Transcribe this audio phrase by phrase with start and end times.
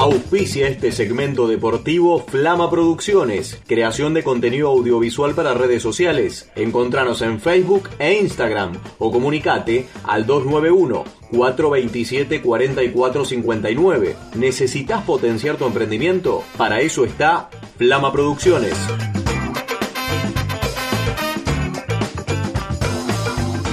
[0.00, 6.48] Auspicia este segmento deportivo Flama Producciones, creación de contenido audiovisual para redes sociales.
[6.54, 14.16] Encontranos en Facebook e Instagram o comunicate al 291 427 4459.
[14.36, 16.44] ¿Necesitas potenciar tu emprendimiento?
[16.56, 18.76] Para eso está Flama Producciones.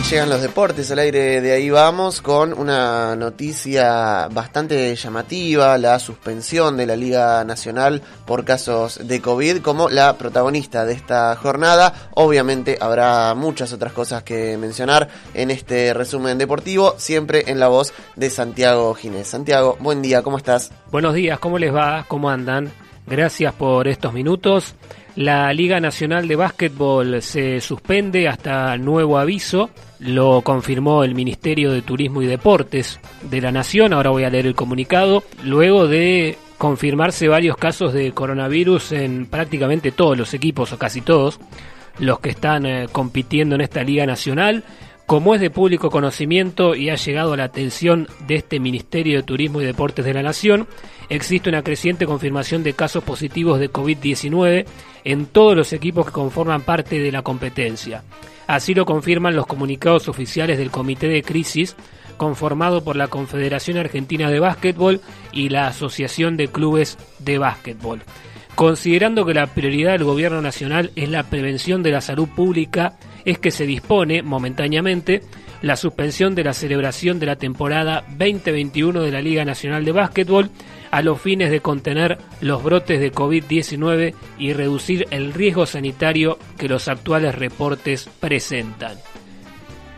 [0.10, 6.78] Llegan los deportes al aire de ahí vamos con una noticia bastante llamativa, la suspensión
[6.78, 12.10] de la Liga Nacional por casos de COVID como la protagonista de esta jornada.
[12.14, 17.92] Obviamente habrá muchas otras cosas que mencionar en este resumen deportivo, siempre en la voz
[18.16, 19.28] de Santiago Ginés.
[19.28, 20.72] Santiago, buen día, ¿cómo estás?
[20.92, 22.06] Buenos días, ¿cómo les va?
[22.08, 22.72] ¿Cómo andan?
[23.08, 24.76] Gracias por estos minutos.
[25.16, 29.70] La Liga Nacional de Básquetbol se suspende hasta nuevo aviso.
[30.00, 33.94] Lo confirmó el Ministerio de Turismo y Deportes de la Nación.
[33.94, 35.24] Ahora voy a leer el comunicado.
[35.44, 41.40] Luego de confirmarse varios casos de coronavirus en prácticamente todos los equipos, o casi todos,
[42.00, 44.66] los que están eh, compitiendo en esta Liga Nacional.
[45.06, 49.24] Como es de público conocimiento y ha llegado a la atención de este Ministerio de
[49.24, 50.68] Turismo y Deportes de la Nación,
[51.10, 54.66] existe una creciente confirmación de casos positivos de COVID-19
[55.04, 58.04] en todos los equipos que conforman parte de la competencia.
[58.48, 61.76] Así lo confirman los comunicados oficiales del Comité de Crisis,
[62.18, 68.02] conformado por la Confederación Argentina de Básquetbol y la Asociación de Clubes de Básquetbol.
[68.56, 72.94] Considerando que la prioridad del Gobierno Nacional es la prevención de la salud pública,
[73.26, 75.24] es que se dispone momentáneamente
[75.62, 80.50] la suspensión de la celebración de la temporada 2021 de la Liga Nacional de Básquetbol
[80.90, 86.70] a los fines de contener los brotes de COVID-19 y reducir el riesgo sanitario que
[86.70, 88.96] los actuales reportes presentan.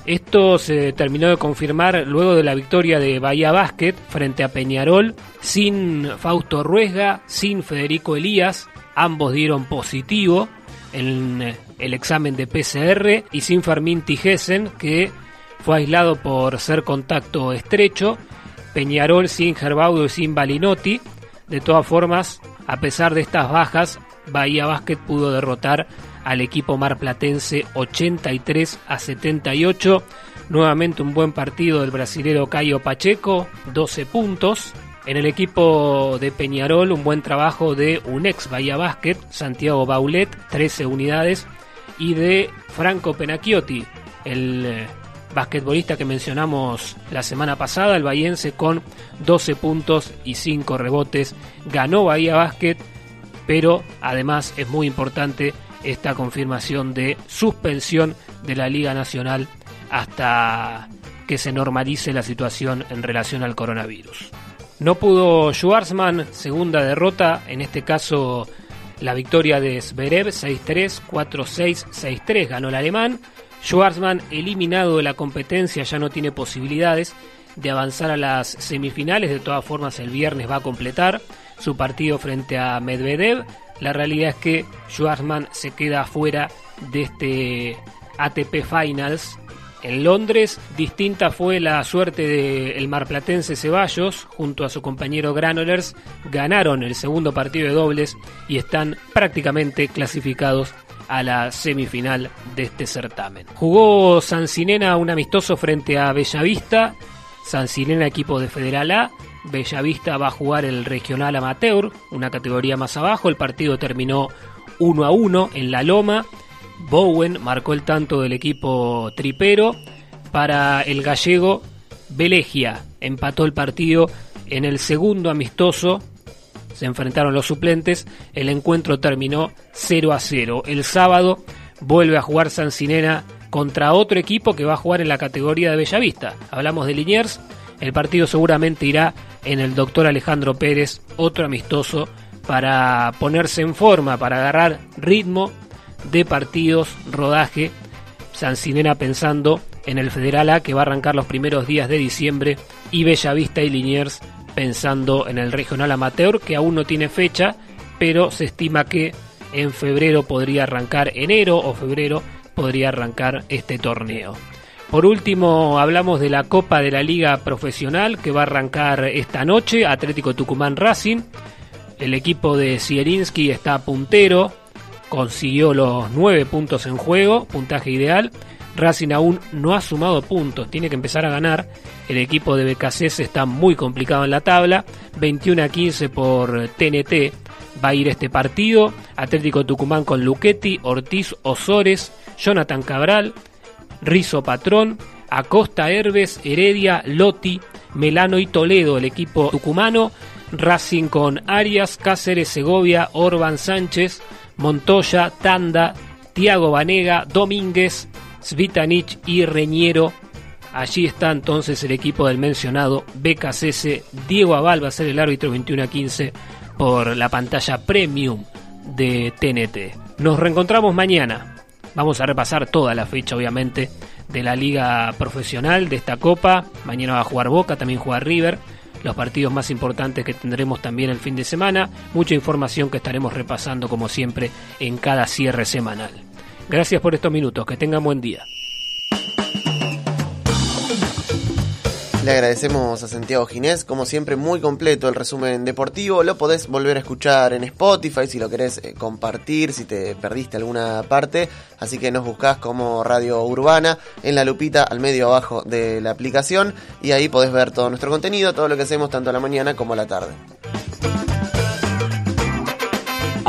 [0.08, 5.16] Esto se terminó de confirmar luego de la victoria de Bahía Basket frente a Peñarol,
[5.42, 10.48] sin Fausto Ruesga, sin Federico Elías, ambos dieron positivo
[10.94, 15.12] en el examen de PCR y sin Fermín Tijesen, que
[15.60, 18.18] fue aislado por ser contacto estrecho,
[18.74, 21.02] Peñarol sin Gerbaudo y sin Balinotti.
[21.50, 25.86] De todas formas, a pesar de estas bajas, Bahía Basket pudo derrotar
[26.28, 30.04] al equipo marplatense 83 a 78.
[30.50, 34.74] Nuevamente un buen partido del brasilero Caio Pacheco, 12 puntos.
[35.06, 40.28] En el equipo de Peñarol, un buen trabajo de un ex Bahía Basket, Santiago Baulet,
[40.50, 41.48] 13 unidades,
[41.98, 43.86] y de Franco Penacchiotti,
[44.26, 44.88] el eh,
[45.34, 48.82] basquetbolista que mencionamos la semana pasada, el bahiense con
[49.26, 51.36] 12 puntos y 5 rebotes.
[51.72, 52.76] Ganó Bahía Basket,
[53.46, 59.48] pero además es muy importante esta confirmación de suspensión de la Liga Nacional
[59.90, 60.90] hasta
[61.28, 64.30] que se normalice la situación en relación al coronavirus.
[64.80, 68.48] No pudo Schwarzman, segunda derrota, en este caso
[69.02, 71.86] la victoria de Zverev 6-3, 4-6,
[72.26, 73.20] 6-3 ganó el alemán.
[73.64, 77.14] Schwarzman eliminado de la competencia ya no tiene posibilidades
[77.56, 81.22] de avanzar a las semifinales, de todas formas el viernes va a completar
[81.60, 83.46] su partido frente a Medvedev
[83.80, 86.50] la realidad es que Schwarzman se queda fuera
[86.92, 87.78] de este
[88.18, 89.38] ATP Finals.
[89.84, 95.96] En Londres, distinta fue la suerte del marplatense Ceballos, junto a su compañero Granolers,
[96.32, 98.18] ganaron el segundo partido de dobles
[98.48, 100.74] y están prácticamente clasificados
[101.08, 103.46] a la semifinal de este certamen.
[103.54, 106.96] Jugó Sancinena un amistoso frente a Bellavista,
[107.46, 109.12] Sancinena equipo de Federal A,
[109.52, 113.30] Bellavista va a jugar el regional amateur, una categoría más abajo.
[113.30, 114.30] El partido terminó
[114.80, 116.26] 1 a 1 en la Loma.
[116.90, 119.76] Bowen marcó el tanto del equipo tripero.
[120.32, 121.62] Para el gallego,
[122.10, 124.10] Belegia empató el partido
[124.48, 126.02] en el segundo amistoso.
[126.74, 128.06] Se enfrentaron los suplentes.
[128.34, 130.64] El encuentro terminó 0 a 0.
[130.66, 131.44] El sábado
[131.82, 135.78] vuelve a jugar Sancinena contra otro equipo que va a jugar en la categoría de
[135.78, 136.36] Bellavista.
[136.52, 137.40] Hablamos de Liniers.
[137.80, 139.14] El partido seguramente irá
[139.48, 142.08] en el doctor Alejandro Pérez, otro amistoso
[142.46, 145.52] para ponerse en forma, para agarrar ritmo
[146.12, 147.72] de partidos, rodaje.
[148.34, 152.58] Sancinena pensando en el Federal A que va a arrancar los primeros días de diciembre
[152.92, 154.20] y Bellavista y Liniers
[154.54, 157.56] pensando en el Regional Amateur que aún no tiene fecha,
[157.98, 159.14] pero se estima que
[159.54, 162.22] en febrero podría arrancar, enero o febrero
[162.54, 164.36] podría arrancar este torneo.
[164.90, 169.44] Por último, hablamos de la Copa de la Liga Profesional que va a arrancar esta
[169.44, 171.20] noche, Atlético Tucumán Racing.
[172.00, 174.54] El equipo de Sierinski está puntero,
[175.10, 178.32] consiguió los nueve puntos en juego, puntaje ideal.
[178.78, 181.68] Racing aún no ha sumado puntos, tiene que empezar a ganar.
[182.08, 184.86] El equipo de BKC está muy complicado en la tabla.
[185.20, 187.34] 21 a 15 por TNT
[187.84, 188.94] va a ir este partido.
[189.18, 193.34] Atlético Tucumán con Luchetti, Ortiz, Osores, Jonathan Cabral,
[194.02, 194.98] Rizo Patrón,
[195.30, 197.60] Acosta Herbes, Heredia, Lotti,
[197.94, 200.12] Melano y Toledo, el equipo tucumano.
[200.52, 204.22] Racing con Arias, Cáceres, Segovia, Orban Sánchez,
[204.58, 205.94] Montoya, Tanda,
[206.34, 208.08] Tiago Vanega, Domínguez,
[208.42, 210.14] Svitanich y Reñero.
[210.74, 214.04] Allí está entonces el equipo del mencionado BKCS.
[214.28, 216.34] Diego Aval va a ser el árbitro 21 a 15
[216.78, 218.44] por la pantalla premium
[218.96, 220.20] de TNT.
[220.20, 221.57] Nos reencontramos mañana.
[221.96, 223.90] Vamos a repasar toda la fecha, obviamente,
[224.30, 226.66] de la liga profesional de esta copa.
[226.86, 228.60] Mañana va a jugar Boca, también juega River.
[229.04, 231.90] Los partidos más importantes que tendremos también el fin de semana.
[232.14, 236.12] Mucha información que estaremos repasando como siempre en cada cierre semanal.
[236.70, 238.44] Gracias por estos minutos, que tengan buen día.
[242.28, 246.24] Le agradecemos a Santiago Ginés, como siempre muy completo el resumen deportivo.
[246.24, 250.58] Lo podés volver a escuchar en Spotify si lo querés eh, compartir, si te perdiste
[250.58, 251.48] alguna parte.
[251.80, 256.12] Así que nos buscás como Radio Urbana en la lupita al medio abajo de la
[256.12, 259.40] aplicación y ahí podés ver todo nuestro contenido, todo lo que hacemos tanto a la
[259.40, 260.34] mañana como a la tarde.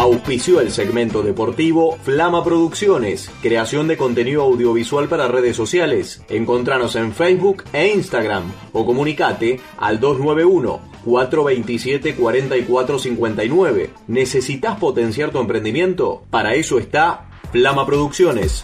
[0.09, 6.23] Auspició el segmento deportivo Flama Producciones, creación de contenido audiovisual para redes sociales.
[6.31, 13.91] Encontranos en Facebook e Instagram o comunicate al 291 427 4459.
[14.07, 16.23] ¿Necesitas potenciar tu emprendimiento?
[16.31, 18.51] Para eso está Flama Producciones.